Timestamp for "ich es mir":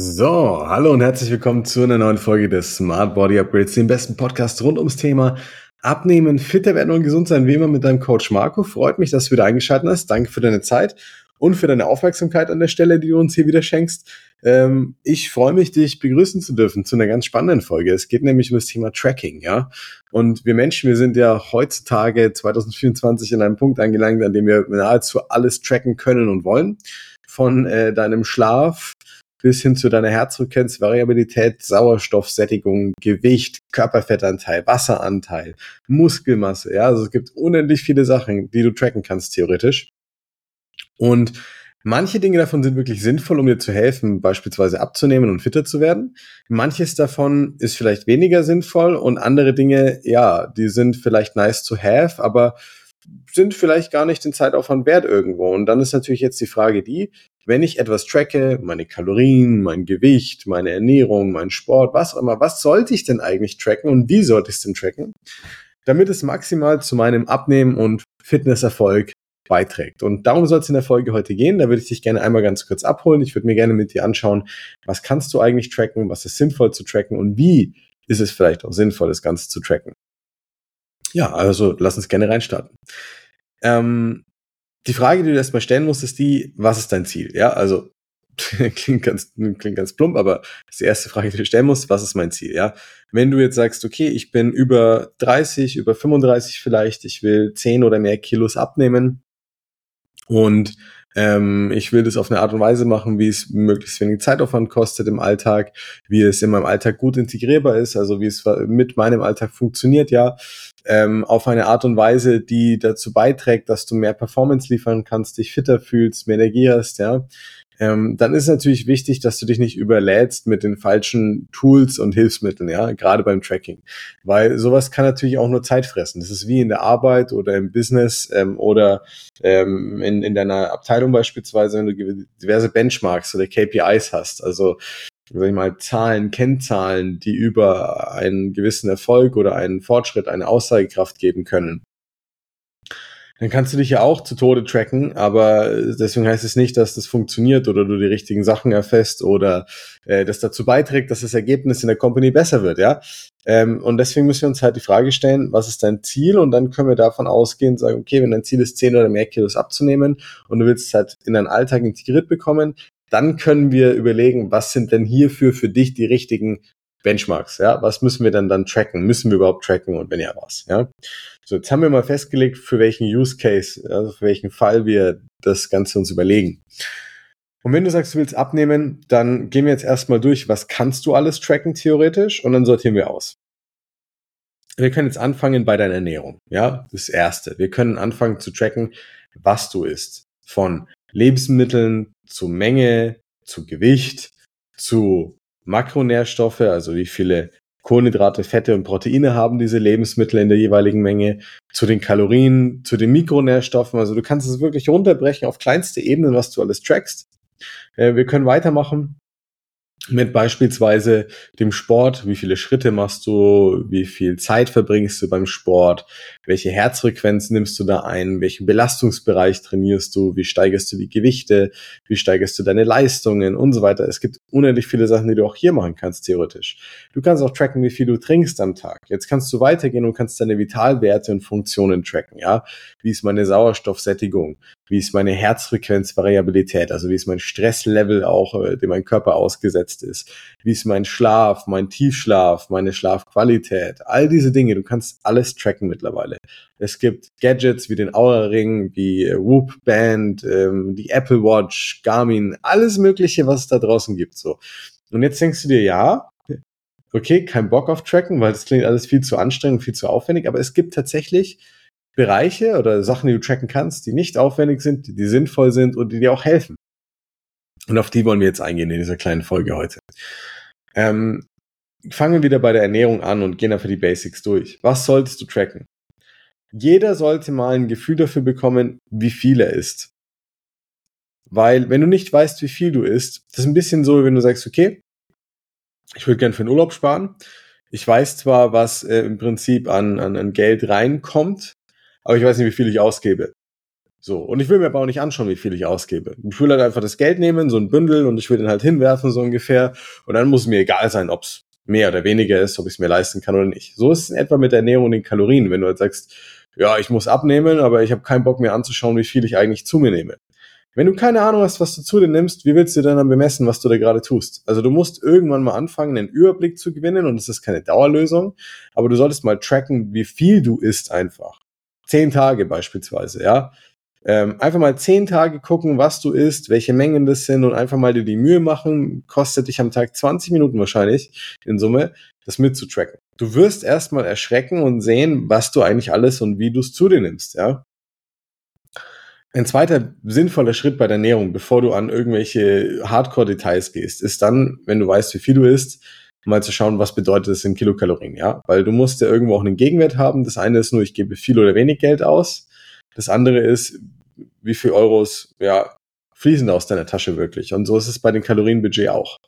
302.86-303.06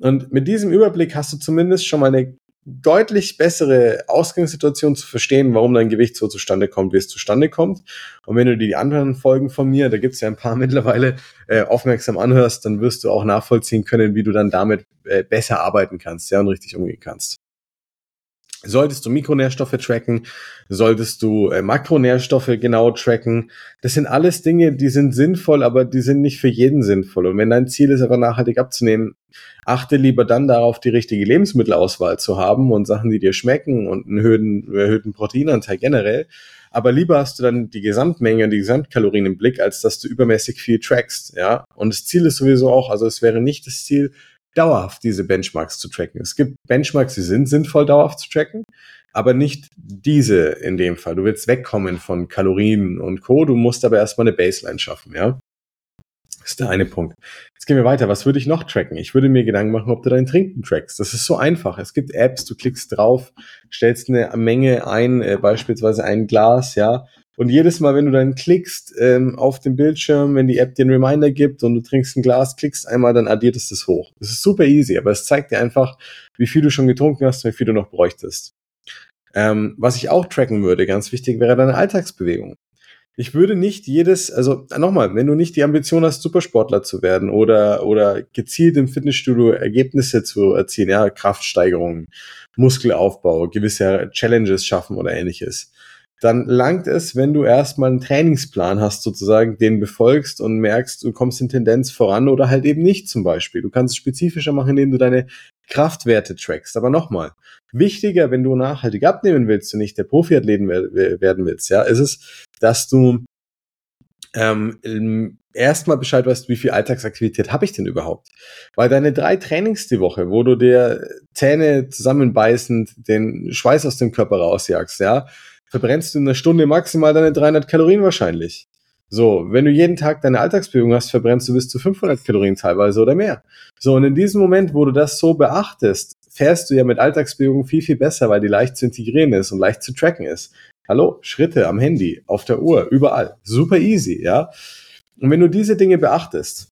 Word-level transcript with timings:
Und 0.00 0.32
mit 0.32 0.48
diesem 0.48 0.72
Überblick 0.72 1.14
hast 1.14 1.32
du 1.32 1.36
zumindest 1.36 1.86
schon 1.86 2.00
mal 2.00 2.06
eine 2.06 2.36
deutlich 2.66 3.36
bessere 3.36 4.04
Ausgangssituation 4.08 4.96
zu 4.96 5.06
verstehen, 5.06 5.54
warum 5.54 5.74
dein 5.74 5.90
Gewicht 5.90 6.16
so 6.16 6.28
zustande 6.28 6.68
kommt, 6.68 6.92
wie 6.92 6.96
es 6.96 7.08
zustande 7.08 7.50
kommt. 7.50 7.82
Und 8.26 8.36
wenn 8.36 8.46
du 8.46 8.56
dir 8.56 8.66
die 8.66 8.76
anderen 8.76 9.14
Folgen 9.14 9.50
von 9.50 9.68
mir, 9.68 9.90
da 9.90 9.98
gibt 9.98 10.14
es 10.14 10.20
ja 10.20 10.28
ein 10.28 10.36
paar 10.36 10.56
mittlerweile, 10.56 11.16
äh, 11.46 11.62
aufmerksam 11.62 12.18
anhörst, 12.18 12.64
dann 12.64 12.80
wirst 12.80 13.04
du 13.04 13.10
auch 13.10 13.24
nachvollziehen 13.24 13.84
können, 13.84 14.14
wie 14.14 14.22
du 14.22 14.32
dann 14.32 14.50
damit 14.50 14.86
äh, 15.04 15.22
besser 15.22 15.60
arbeiten 15.60 15.98
kannst, 15.98 16.30
ja, 16.30 16.40
und 16.40 16.48
richtig 16.48 16.74
umgehen 16.74 17.00
kannst. 17.00 17.36
Solltest 18.64 19.04
du 19.06 19.10
Mikronährstoffe 19.10 19.76
tracken, 19.78 20.26
solltest 20.68 21.22
du 21.22 21.50
äh, 21.50 21.62
Makronährstoffe 21.62 22.50
genau 22.60 22.90
tracken. 22.90 23.50
Das 23.82 23.94
sind 23.94 24.06
alles 24.06 24.42
Dinge, 24.42 24.74
die 24.74 24.88
sind 24.88 25.14
sinnvoll, 25.14 25.62
aber 25.62 25.84
die 25.84 26.00
sind 26.00 26.20
nicht 26.20 26.40
für 26.40 26.48
jeden 26.48 26.82
sinnvoll. 26.82 27.26
Und 27.26 27.38
wenn 27.38 27.50
dein 27.50 27.68
Ziel 27.68 27.90
ist, 27.90 28.02
einfach 28.02 28.16
nachhaltig 28.16 28.58
abzunehmen, 28.58 29.14
achte 29.64 29.96
lieber 29.96 30.24
dann 30.24 30.48
darauf, 30.48 30.80
die 30.80 30.90
richtige 30.90 31.24
Lebensmittelauswahl 31.24 32.18
zu 32.18 32.38
haben 32.38 32.70
und 32.72 32.86
Sachen, 32.86 33.10
die 33.10 33.18
dir 33.18 33.32
schmecken 33.32 33.88
und 33.88 34.06
einen 34.06 34.18
erhöhten, 34.18 34.74
erhöhten 34.74 35.12
Proteinanteil 35.12 35.78
generell. 35.78 36.26
Aber 36.70 36.90
lieber 36.90 37.18
hast 37.18 37.38
du 37.38 37.44
dann 37.44 37.70
die 37.70 37.82
Gesamtmenge, 37.82 38.48
die 38.48 38.58
Gesamtkalorien 38.58 39.26
im 39.26 39.38
Blick, 39.38 39.60
als 39.60 39.80
dass 39.80 40.00
du 40.00 40.08
übermäßig 40.08 40.60
viel 40.60 40.80
trackst, 40.80 41.34
ja. 41.36 41.64
Und 41.76 41.94
das 41.94 42.04
Ziel 42.04 42.26
ist 42.26 42.36
sowieso 42.36 42.68
auch, 42.68 42.90
also 42.90 43.06
es 43.06 43.22
wäre 43.22 43.40
nicht 43.40 43.66
das 43.66 43.84
Ziel, 43.84 44.12
dauerhaft 44.54 45.02
diese 45.02 45.24
Benchmarks 45.24 45.78
zu 45.78 45.88
tracken. 45.88 46.20
Es 46.20 46.36
gibt 46.36 46.56
Benchmarks, 46.66 47.14
die 47.14 47.22
sind 47.22 47.48
sinnvoll 47.48 47.86
dauerhaft 47.86 48.20
zu 48.20 48.30
tracken, 48.30 48.64
aber 49.12 49.34
nicht 49.34 49.68
diese 49.76 50.48
in 50.48 50.76
dem 50.76 50.96
Fall. 50.96 51.16
Du 51.16 51.24
willst 51.24 51.48
wegkommen 51.48 51.98
von 51.98 52.28
Kalorien 52.28 53.00
und 53.00 53.20
Co. 53.20 53.44
Du 53.44 53.56
musst 53.56 53.84
aber 53.84 53.98
erstmal 53.98 54.26
eine 54.26 54.36
Baseline 54.36 54.78
schaffen, 54.78 55.14
ja. 55.14 55.38
Das 56.44 56.50
ist 56.50 56.60
der 56.60 56.68
eine 56.68 56.84
Punkt. 56.84 57.14
Jetzt 57.54 57.64
gehen 57.64 57.76
wir 57.76 57.84
weiter. 57.84 58.06
Was 58.06 58.26
würde 58.26 58.38
ich 58.38 58.46
noch 58.46 58.64
tracken? 58.64 58.98
Ich 58.98 59.14
würde 59.14 59.30
mir 59.30 59.44
Gedanken 59.44 59.72
machen, 59.72 59.90
ob 59.90 60.02
du 60.02 60.10
dein 60.10 60.26
Trinken 60.26 60.62
trackst. 60.62 61.00
Das 61.00 61.14
ist 61.14 61.24
so 61.24 61.36
einfach. 61.36 61.78
Es 61.78 61.94
gibt 61.94 62.12
Apps, 62.12 62.44
du 62.44 62.54
klickst 62.54 62.94
drauf, 62.94 63.32
stellst 63.72 64.10
eine 64.10 64.30
Menge 64.36 64.86
ein, 64.86 65.22
äh, 65.22 65.38
beispielsweise 65.40 66.04
ein 66.04 66.26
Glas, 66.26 66.74
ja, 66.74 67.06
und 67.36 67.48
jedes 67.48 67.80
Mal, 67.80 67.94
wenn 67.94 68.06
du 68.06 68.12
dann 68.12 68.34
klickst 68.34 68.94
ähm, 68.98 69.38
auf 69.38 69.58
dem 69.60 69.76
Bildschirm, 69.76 70.34
wenn 70.34 70.46
die 70.46 70.58
App 70.58 70.74
dir 70.74 70.84
einen 70.84 70.92
Reminder 70.92 71.30
gibt 71.30 71.62
und 71.64 71.74
du 71.74 71.80
trinkst 71.80 72.16
ein 72.16 72.22
Glas, 72.22 72.56
klickst 72.56 72.86
einmal, 72.86 73.12
dann 73.12 73.28
addiert 73.28 73.56
es 73.56 73.68
das 73.68 73.86
hoch. 73.86 74.12
Das 74.20 74.30
ist 74.30 74.42
super 74.42 74.64
easy, 74.64 74.96
aber 74.96 75.10
es 75.10 75.24
zeigt 75.24 75.50
dir 75.50 75.58
einfach, 75.58 75.98
wie 76.36 76.46
viel 76.46 76.62
du 76.62 76.70
schon 76.70 76.86
getrunken 76.86 77.26
hast 77.26 77.44
und 77.44 77.52
wie 77.52 77.56
viel 77.56 77.66
du 77.66 77.72
noch 77.72 77.90
bräuchtest. 77.90 78.54
Ähm, 79.34 79.74
was 79.78 79.96
ich 79.96 80.10
auch 80.10 80.26
tracken 80.26 80.62
würde, 80.62 80.86
ganz 80.86 81.10
wichtig, 81.10 81.40
wäre 81.40 81.56
deine 81.56 81.74
Alltagsbewegung. 81.74 82.54
Ich 83.16 83.32
würde 83.32 83.54
nicht 83.54 83.86
jedes, 83.86 84.32
also 84.32 84.66
nochmal, 84.76 85.14
wenn 85.14 85.28
du 85.28 85.36
nicht 85.36 85.54
die 85.54 85.62
Ambition 85.62 86.04
hast, 86.04 86.22
Supersportler 86.22 86.82
zu 86.82 87.00
werden 87.00 87.30
oder, 87.30 87.86
oder 87.86 88.22
gezielt 88.32 88.76
im 88.76 88.88
Fitnessstudio 88.88 89.50
Ergebnisse 89.50 90.24
zu 90.24 90.52
erzielen, 90.52 90.88
ja, 90.88 91.10
Kraftsteigerungen, 91.10 92.08
Muskelaufbau, 92.56 93.48
gewisse 93.48 94.10
Challenges 94.12 94.66
schaffen 94.66 94.96
oder 94.96 95.12
ähnliches, 95.12 95.70
dann 96.24 96.46
langt 96.46 96.86
es, 96.86 97.14
wenn 97.16 97.34
du 97.34 97.44
erstmal 97.44 97.90
einen 97.90 98.00
Trainingsplan 98.00 98.80
hast, 98.80 99.02
sozusagen, 99.02 99.58
den 99.58 99.78
befolgst 99.78 100.40
und 100.40 100.58
merkst, 100.58 101.04
du 101.04 101.12
kommst 101.12 101.42
in 101.42 101.50
Tendenz 101.50 101.90
voran 101.90 102.28
oder 102.28 102.48
halt 102.48 102.64
eben 102.64 102.82
nicht 102.82 103.10
zum 103.10 103.24
Beispiel. 103.24 103.60
Du 103.60 103.68
kannst 103.68 103.92
es 103.92 103.96
spezifischer 103.96 104.52
machen, 104.52 104.70
indem 104.70 104.90
du 104.90 104.96
deine 104.96 105.26
Kraftwerte 105.68 106.34
trackst. 106.34 106.78
Aber 106.78 106.88
nochmal, 106.88 107.32
wichtiger, 107.72 108.30
wenn 108.30 108.42
du 108.42 108.56
nachhaltig 108.56 109.04
abnehmen 109.04 109.48
willst 109.48 109.74
und 109.74 109.80
nicht 109.80 109.98
der 109.98 110.04
Profiathleten 110.04 110.66
werden 110.66 111.44
willst, 111.44 111.68
ja, 111.68 111.82
ist 111.82 111.98
es, 111.98 112.46
dass 112.58 112.88
du 112.88 113.22
ähm, 114.34 115.38
erstmal 115.52 115.98
Bescheid 115.98 116.24
weißt, 116.24 116.48
wie 116.48 116.56
viel 116.56 116.70
Alltagsaktivität 116.70 117.52
habe 117.52 117.66
ich 117.66 117.72
denn 117.72 117.84
überhaupt? 117.84 118.28
Weil 118.76 118.88
deine 118.88 119.12
drei 119.12 119.36
Trainings 119.36 119.88
die 119.88 120.00
Woche, 120.00 120.30
wo 120.30 120.42
du 120.42 120.56
dir 120.56 121.06
Zähne 121.34 121.90
zusammenbeißend 121.90 122.94
den 123.08 123.52
Schweiß 123.52 123.84
aus 123.84 123.98
dem 123.98 124.10
Körper 124.10 124.38
rausjagst, 124.38 125.00
ja, 125.00 125.26
verbrennst 125.74 126.14
du 126.14 126.20
in 126.20 126.28
einer 126.28 126.36
Stunde 126.36 126.66
maximal 126.66 127.12
deine 127.12 127.32
300 127.32 127.66
Kalorien 127.66 128.00
wahrscheinlich. 128.04 128.68
So, 129.08 129.46
wenn 129.48 129.64
du 129.64 129.72
jeden 129.72 129.96
Tag 129.96 130.22
deine 130.22 130.38
Alltagsbewegung 130.38 130.94
hast, 130.94 131.10
verbrennst 131.10 131.48
du 131.48 131.54
bis 131.54 131.68
zu 131.68 131.80
500 131.80 132.24
Kalorien 132.24 132.54
teilweise 132.54 133.02
oder 133.02 133.16
mehr. 133.16 133.42
So, 133.80 133.94
und 133.96 134.04
in 134.04 134.14
diesem 134.14 134.40
Moment, 134.40 134.72
wo 134.72 134.84
du 134.84 134.92
das 134.92 135.18
so 135.18 135.34
beachtest, 135.34 136.16
fährst 136.30 136.70
du 136.70 136.74
ja 136.74 136.84
mit 136.84 137.00
Alltagsbewegung 137.00 137.64
viel, 137.64 137.82
viel 137.82 137.96
besser, 137.96 138.30
weil 138.30 138.40
die 138.40 138.46
leicht 138.46 138.76
zu 138.76 138.86
integrieren 138.86 139.32
ist 139.32 139.50
und 139.50 139.58
leicht 139.58 139.82
zu 139.82 139.92
tracken 139.92 140.26
ist. 140.26 140.54
Hallo, 140.88 141.18
Schritte 141.22 141.66
am 141.66 141.80
Handy, 141.80 142.22
auf 142.26 142.44
der 142.44 142.62
Uhr, 142.62 142.86
überall. 142.92 143.34
Super 143.42 143.78
easy, 143.78 144.22
ja. 144.22 144.50
Und 145.20 145.32
wenn 145.32 145.40
du 145.40 145.48
diese 145.48 145.76
Dinge 145.76 145.98
beachtest, 145.98 146.68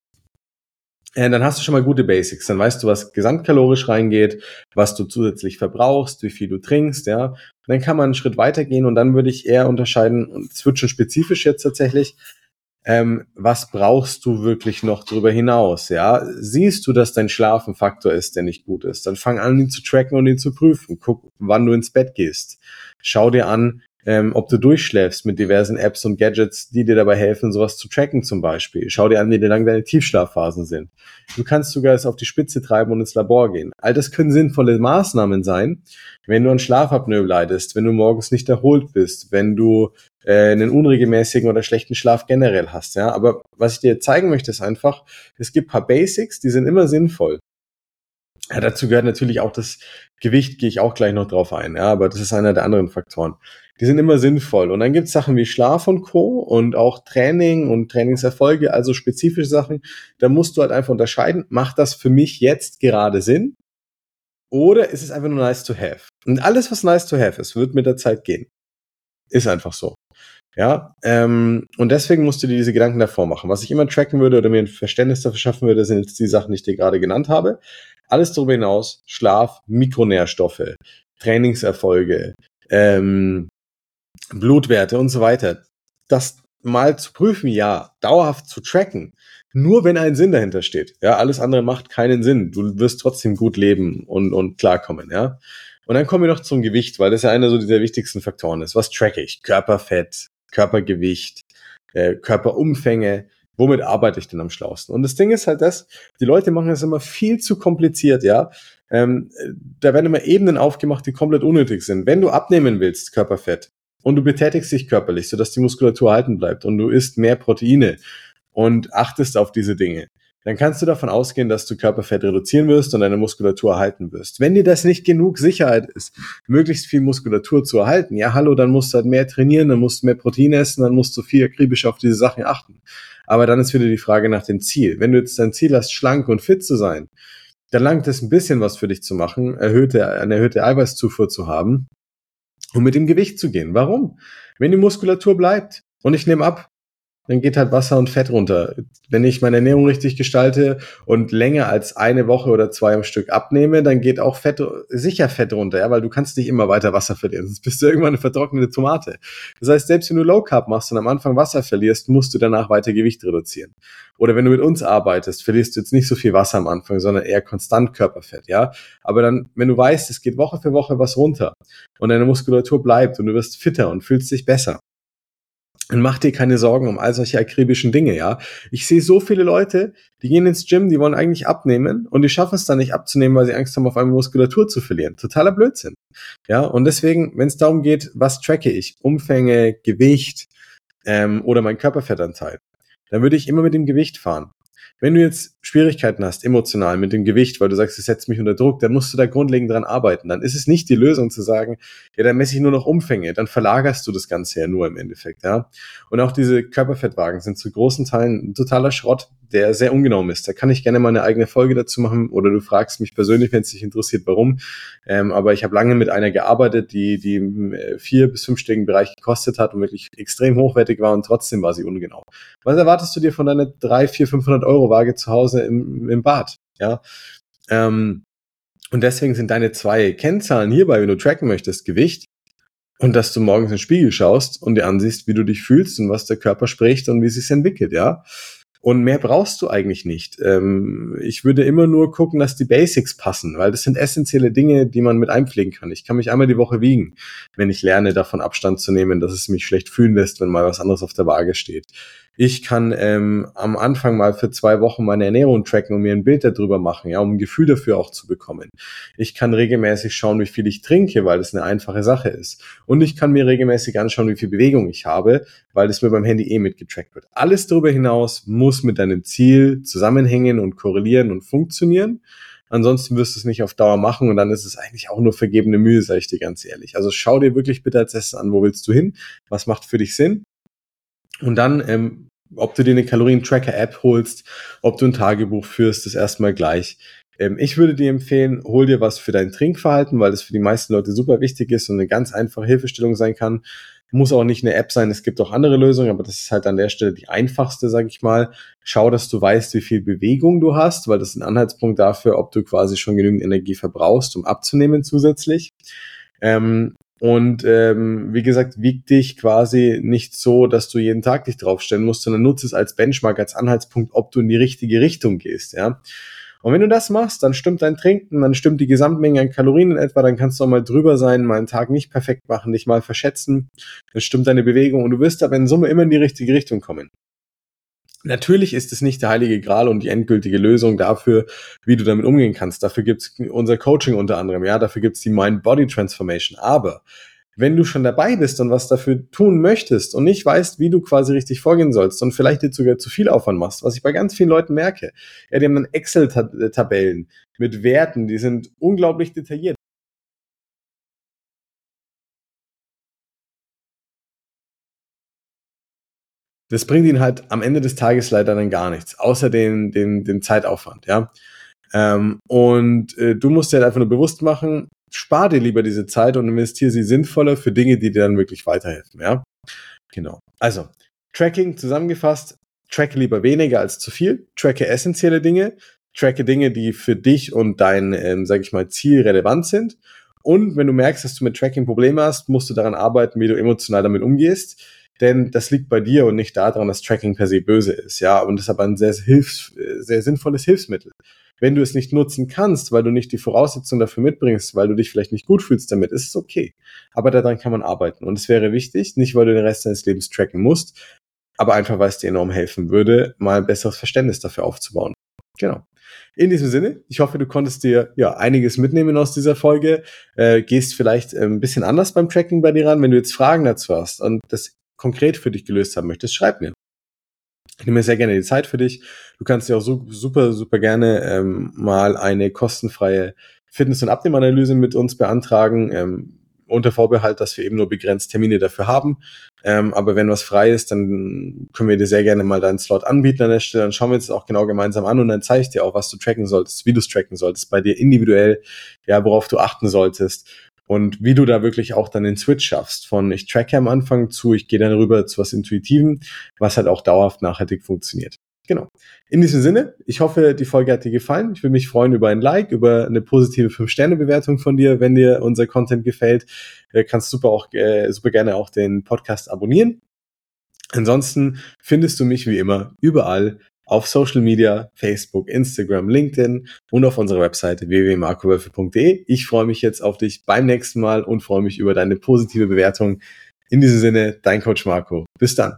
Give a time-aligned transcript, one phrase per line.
[1.15, 2.47] dann hast du schon mal gute Basics.
[2.47, 4.43] Dann weißt du, was gesamtkalorisch reingeht,
[4.75, 7.35] was du zusätzlich verbrauchst, wie viel du trinkst, ja.
[7.67, 10.79] dann kann man einen Schritt weitergehen und dann würde ich eher unterscheiden, und es wird
[10.79, 12.17] schon spezifisch jetzt tatsächlich,
[12.85, 16.27] ähm, was brauchst du wirklich noch darüber hinaus, ja?
[16.35, 19.59] Siehst du, dass dein Schlaf ein Faktor ist, der nicht gut ist, dann fang an,
[19.59, 20.99] ihn zu tracken und ihn zu prüfen.
[20.99, 22.59] Guck, wann du ins Bett gehst.
[23.01, 27.17] Schau dir an, ähm, ob du durchschläfst mit diversen Apps und Gadgets, die dir dabei
[27.17, 28.91] helfen, sowas zu tracken zum Beispiel.
[28.91, 30.91] Schau dir an, wie lang deine Tiefschlafphasen sind.
[31.37, 33.73] Du kannst sogar es auf die Spitze treiben und ins Labor gehen.
[33.79, 35.83] All das können sinnvolle Maßnahmen sein,
[36.27, 39.91] wenn du an Schlafapnoe leidest, wenn du morgens nicht erholt bist, wenn du
[40.25, 42.97] äh, einen unregelmäßigen oder schlechten Schlaf generell hast.
[42.97, 45.05] Ja, aber was ich dir zeigen möchte, ist einfach,
[45.39, 47.39] es gibt paar Basics, die sind immer sinnvoll.
[48.51, 49.79] Ja, dazu gehört natürlich auch das
[50.21, 52.89] Gewicht, gehe ich auch gleich noch drauf ein, ja, aber das ist einer der anderen
[52.89, 53.37] Faktoren
[53.81, 54.71] die sind immer sinnvoll.
[54.71, 56.39] Und dann gibt es Sachen wie Schlaf und Co.
[56.41, 59.83] und auch Training und Trainingserfolge, also spezifische Sachen.
[60.19, 63.55] Da musst du halt einfach unterscheiden, macht das für mich jetzt gerade Sinn?
[64.51, 66.09] Oder ist es einfach nur nice to have?
[66.27, 68.47] Und alles, was nice to have ist, wird mit der Zeit gehen.
[69.31, 69.95] Ist einfach so.
[70.55, 73.49] Ja, ähm, und deswegen musst du dir diese Gedanken davor machen.
[73.49, 76.27] Was ich immer tracken würde oder mir ein Verständnis dafür schaffen würde, sind jetzt die
[76.27, 77.59] Sachen, die ich dir gerade genannt habe.
[78.09, 80.77] Alles darüber hinaus, Schlaf, Mikronährstoffe,
[81.19, 82.35] Trainingserfolge,
[82.69, 83.49] ähm,
[84.35, 85.63] Blutwerte und so weiter.
[86.09, 89.15] Das mal zu prüfen, ja, dauerhaft zu tracken,
[89.53, 90.95] nur wenn ein Sinn dahinter steht.
[91.03, 92.53] Ja, alles andere macht keinen Sinn.
[92.53, 95.39] Du wirst trotzdem gut leben und, und klarkommen, ja.
[95.87, 98.63] Und dann kommen wir noch zum Gewicht, weil das ja einer so dieser wichtigsten Faktoren
[98.63, 98.75] ist.
[98.75, 99.43] Was tracke ich?
[99.43, 101.43] Körperfett, Körpergewicht,
[101.93, 103.27] äh, Körperumfänge.
[103.57, 104.95] Womit arbeite ich denn am schlausten?
[104.95, 105.87] Und das Ding ist halt das,
[106.21, 108.51] die Leute machen es immer viel zu kompliziert, ja.
[108.91, 109.31] Ähm,
[109.81, 112.07] da werden immer Ebenen aufgemacht, die komplett unnötig sind.
[112.07, 113.71] Wenn du abnehmen willst, Körperfett,
[114.03, 117.97] und du betätigst dich körperlich, sodass die Muskulatur erhalten bleibt und du isst mehr Proteine
[118.53, 120.09] und achtest auf diese Dinge,
[120.45, 124.41] dann kannst du davon ausgehen, dass du Körperfett reduzieren wirst und deine Muskulatur erhalten wirst.
[124.41, 126.17] Wenn dir das nicht genug Sicherheit ist,
[126.49, 130.03] möglichst viel Muskulatur zu erhalten, ja hallo, dann musst du halt mehr trainieren, dann musst
[130.03, 132.83] du mehr Protein essen, dann musst du viel akribisch auf diese Sachen achten.
[133.27, 134.99] Aber dann ist wieder die Frage nach dem Ziel.
[134.99, 137.09] Wenn du jetzt dein Ziel hast, schlank und fit zu sein,
[137.71, 141.47] dann langt es ein bisschen was für dich zu machen, erhöhte, eine erhöhte Eiweißzufuhr zu
[141.47, 141.87] haben
[142.75, 143.75] und mit dem Gewicht zu gehen.
[143.75, 144.19] Warum?
[144.59, 146.72] Wenn die Muskulatur bleibt und ich nehme ab,
[147.29, 148.75] dann geht halt Wasser und Fett runter.
[149.09, 153.31] Wenn ich meine Ernährung richtig gestalte und länger als eine Woche oder zwei am Stück
[153.31, 156.93] abnehme, dann geht auch Fett, sicher Fett runter, ja, weil du kannst nicht immer weiter
[156.93, 159.19] Wasser verlieren, sonst bist du irgendwann eine vertrocknete Tomate.
[159.61, 162.39] Das heißt, selbst wenn du Low Carb machst und am Anfang Wasser verlierst, musst du
[162.39, 163.73] danach weiter Gewicht reduzieren.
[164.19, 167.01] Oder wenn du mit uns arbeitest, verlierst du jetzt nicht so viel Wasser am Anfang,
[167.01, 168.73] sondern eher konstant Körperfett, ja.
[169.03, 171.55] Aber dann, wenn du weißt, es geht Woche für Woche was runter
[171.99, 174.81] und deine Muskulatur bleibt und du wirst fitter und fühlst dich besser,
[175.93, 178.39] und mach dir keine Sorgen um all solche akribischen Dinge, ja.
[178.71, 182.29] Ich sehe so viele Leute, die gehen ins Gym, die wollen eigentlich abnehmen und die
[182.29, 185.17] schaffen es dann nicht abzunehmen, weil sie Angst haben, auf einmal Muskulatur zu verlieren.
[185.17, 185.95] Totaler Blödsinn.
[186.49, 188.97] Ja, und deswegen, wenn es darum geht, was tracke ich?
[189.03, 190.49] Umfänge, Gewicht
[191.05, 192.59] ähm, oder mein Körperfettanteil,
[193.11, 194.51] dann würde ich immer mit dem Gewicht fahren.
[195.03, 198.39] Wenn du jetzt Schwierigkeiten hast, emotional mit dem Gewicht, weil du sagst, es setzt mich
[198.39, 200.29] unter Druck, dann musst du da grundlegend dran arbeiten.
[200.29, 201.79] Dann ist es nicht die Lösung zu sagen,
[202.17, 204.97] ja, dann messe ich nur noch Umfänge, dann verlagerst du das Ganze ja nur im
[204.97, 205.69] Endeffekt, ja.
[206.09, 210.47] Und auch diese Körperfettwagen sind zu großen Teilen totaler Schrott, der sehr ungenau ist.
[210.49, 213.53] Da kann ich gerne mal eine eigene Folge dazu machen oder du fragst mich persönlich,
[213.53, 214.59] wenn es dich interessiert, warum.
[215.07, 218.87] Ähm, aber ich habe lange mit einer gearbeitet, die die im äh, vier bis fünfstelligen
[218.87, 222.23] Bereich gekostet hat und wirklich extrem hochwertig war und trotzdem war sie ungenau.
[222.65, 226.23] Was erwartest du dir von deiner drei, vier, 500 Euro Waage zu Hause im, im
[226.23, 226.57] Bad?
[226.79, 227.01] Ja.
[227.69, 228.25] Ähm,
[228.91, 232.27] und deswegen sind deine zwei Kennzahlen hierbei, wenn du tracken möchtest, Gewicht
[232.99, 235.99] und dass du morgens in den Spiegel schaust und dir ansiehst, wie du dich fühlst
[235.99, 238.23] und was der Körper spricht und wie es sich entwickelt, ja.
[238.83, 240.41] Und mehr brauchst du eigentlich nicht.
[240.45, 244.89] Ähm, ich würde immer nur gucken, dass die Basics passen, weil das sind essentielle Dinge,
[244.89, 245.93] die man mit einpflegen kann.
[245.93, 247.15] Ich kann mich einmal die Woche wiegen,
[247.57, 250.65] wenn ich lerne, davon Abstand zu nehmen, dass es mich schlecht fühlen lässt, wenn mal
[250.65, 251.87] was anderes auf der Waage steht.
[252.37, 256.25] Ich kann ähm, am Anfang mal für zwei Wochen meine Ernährung tracken und mir ein
[256.25, 258.71] Bild darüber machen, ja, um ein Gefühl dafür auch zu bekommen.
[259.19, 262.63] Ich kann regelmäßig schauen, wie viel ich trinke, weil das eine einfache Sache ist.
[262.87, 266.25] Und ich kann mir regelmäßig anschauen, wie viel Bewegung ich habe, weil das mir beim
[266.25, 267.27] Handy eh mitgetrackt wird.
[267.33, 272.23] Alles darüber hinaus muss mit deinem Ziel zusammenhängen und korrelieren und funktionieren.
[272.71, 275.35] Ansonsten wirst du es nicht auf Dauer machen und dann ist es eigentlich auch nur
[275.35, 276.97] vergebene Mühe, sage ich dir ganz ehrlich.
[276.97, 279.15] Also schau dir wirklich bitte als erstes an, wo willst du hin?
[279.51, 280.45] Was macht für dich Sinn?
[281.43, 284.45] Und dann, ähm, ob du dir eine Kalorien-Tracker-App holst,
[284.83, 286.99] ob du ein Tagebuch führst, ist erstmal gleich.
[287.39, 290.59] Ähm, ich würde dir empfehlen, hol dir was für dein Trinkverhalten, weil das für die
[290.59, 293.63] meisten Leute super wichtig ist und eine ganz einfache Hilfestellung sein kann.
[294.15, 296.67] Muss auch nicht eine App sein, es gibt auch andere Lösungen, aber das ist halt
[296.67, 298.53] an der Stelle die einfachste, sag ich mal.
[298.83, 302.39] Schau, dass du weißt, wie viel Bewegung du hast, weil das ist ein Anhaltspunkt dafür,
[302.39, 305.71] ob du quasi schon genügend Energie verbrauchst, um abzunehmen zusätzlich.
[306.43, 311.57] Ähm, und ähm, wie gesagt, wieg dich quasi nicht so, dass du jeden Tag dich
[311.57, 315.39] draufstellen musst, sondern nutze es als Benchmark, als Anhaltspunkt, ob du in die richtige Richtung
[315.39, 316.01] gehst, ja.
[316.63, 319.93] Und wenn du das machst, dann stimmt dein Trinken, dann stimmt die Gesamtmenge an Kalorien
[319.93, 322.73] in etwa, dann kannst du auch mal drüber sein, mal einen Tag nicht perfekt machen,
[322.73, 323.69] dich mal verschätzen,
[324.13, 326.81] dann stimmt deine Bewegung und du wirst aber in Summe immer in die richtige Richtung
[326.81, 327.09] kommen.
[328.25, 331.47] Natürlich ist es nicht der heilige Gral und die endgültige Lösung dafür,
[331.85, 332.83] wie du damit umgehen kannst.
[332.83, 336.59] Dafür gibt's unser Coaching unter anderem, ja, dafür gibt's die Mind-Body-Transformation.
[336.59, 337.03] Aber
[337.57, 341.01] wenn du schon dabei bist und was dafür tun möchtest und nicht weißt, wie du
[341.01, 344.13] quasi richtig vorgehen sollst und vielleicht jetzt sogar zu viel Aufwand machst, was ich bei
[344.13, 345.13] ganz vielen Leuten merke,
[345.51, 349.77] ja, die haben dann Excel-Tabellen mit Werten, die sind unglaublich detailliert.
[356.73, 360.25] Das bringt ihnen halt am Ende des Tages leider dann gar nichts, außer den, den,
[360.25, 361.31] den Zeitaufwand, ja.
[361.93, 366.07] Ähm, und äh, du musst dir halt einfach nur bewusst machen, spar dir lieber diese
[366.07, 369.45] Zeit und investiere sie sinnvoller für Dinge, die dir dann wirklich weiterhelfen, ja.
[370.15, 370.41] Genau.
[370.61, 370.89] Also,
[371.35, 372.57] Tracking zusammengefasst,
[372.91, 375.77] tracke lieber weniger als zu viel, tracke essentielle Dinge,
[376.17, 379.99] tracke Dinge, die für dich und dein, ähm, sag ich mal, Ziel relevant sind.
[380.43, 383.49] Und wenn du merkst, dass du mit Tracking Probleme hast, musst du daran arbeiten, wie
[383.49, 384.83] du emotional damit umgehst
[385.23, 388.41] denn das liegt bei dir und nicht daran, dass Tracking per se böse ist, ja,
[388.41, 391.13] und ist aber ein sehr, hilfs-, sehr sinnvolles Hilfsmittel.
[391.61, 394.95] Wenn du es nicht nutzen kannst, weil du nicht die Voraussetzungen dafür mitbringst, weil du
[394.95, 396.75] dich vielleicht nicht gut fühlst damit, ist es okay.
[397.13, 398.25] Aber daran kann man arbeiten.
[398.25, 401.01] Und es wäre wichtig, nicht weil du den Rest deines Lebens tracken musst,
[401.57, 405.15] aber einfach weil es dir enorm helfen würde, mal ein besseres Verständnis dafür aufzubauen.
[405.57, 405.87] Genau.
[406.35, 410.03] In diesem Sinne, ich hoffe, du konntest dir ja einiges mitnehmen aus dieser Folge.
[410.35, 413.01] Äh, gehst vielleicht äh, ein bisschen anders beim Tracking bei dir ran.
[413.03, 416.61] Wenn du jetzt Fragen dazu hast und das konkret für dich gelöst haben möchtest, schreib
[416.61, 416.73] mir.
[417.81, 419.03] Ich nehme mir sehr gerne die Zeit für dich.
[419.39, 423.35] Du kannst dir auch so, super, super gerne ähm, mal eine kostenfreie
[423.69, 425.91] Fitness- und Abnehmanalyse mit uns beantragen.
[425.93, 429.19] Ähm, unter Vorbehalt, dass wir eben nur begrenzt Termine dafür haben.
[429.65, 433.05] Ähm, aber wenn was frei ist, dann können wir dir sehr gerne mal deinen Slot
[433.05, 433.83] anbieten an der Stelle.
[433.83, 435.95] Dann schauen wir uns das auch genau gemeinsam an und dann zeige ich dir auch,
[435.95, 438.63] was du tracken solltest, wie du es tracken solltest, bei dir individuell,
[439.07, 440.49] ja, worauf du achten solltest
[440.87, 444.31] und wie du da wirklich auch dann den Switch schaffst von ich tracke am Anfang
[444.31, 446.21] zu, ich gehe dann rüber zu was Intuitivem,
[446.59, 448.37] was halt auch dauerhaft nachhaltig funktioniert.
[448.69, 448.89] Genau.
[449.29, 451.53] In diesem Sinne, ich hoffe, die Folge hat dir gefallen.
[451.53, 455.43] Ich würde mich freuen über ein Like, über eine positive 5-Sterne-Bewertung von dir, wenn dir
[455.43, 456.47] unser Content gefällt.
[456.93, 460.01] Äh, kannst super auch äh, super gerne auch den Podcast abonnieren.
[460.93, 463.59] Ansonsten findest du mich wie immer überall
[463.93, 469.25] auf Social Media, Facebook, Instagram, LinkedIn und auf unserer Webseite www.markowölfe.de.
[469.27, 472.69] Ich freue mich jetzt auf dich beim nächsten Mal und freue mich über deine positive
[472.69, 473.21] Bewertung.
[473.69, 475.27] In diesem Sinne, dein Coach Marco.
[475.39, 475.77] Bis dann.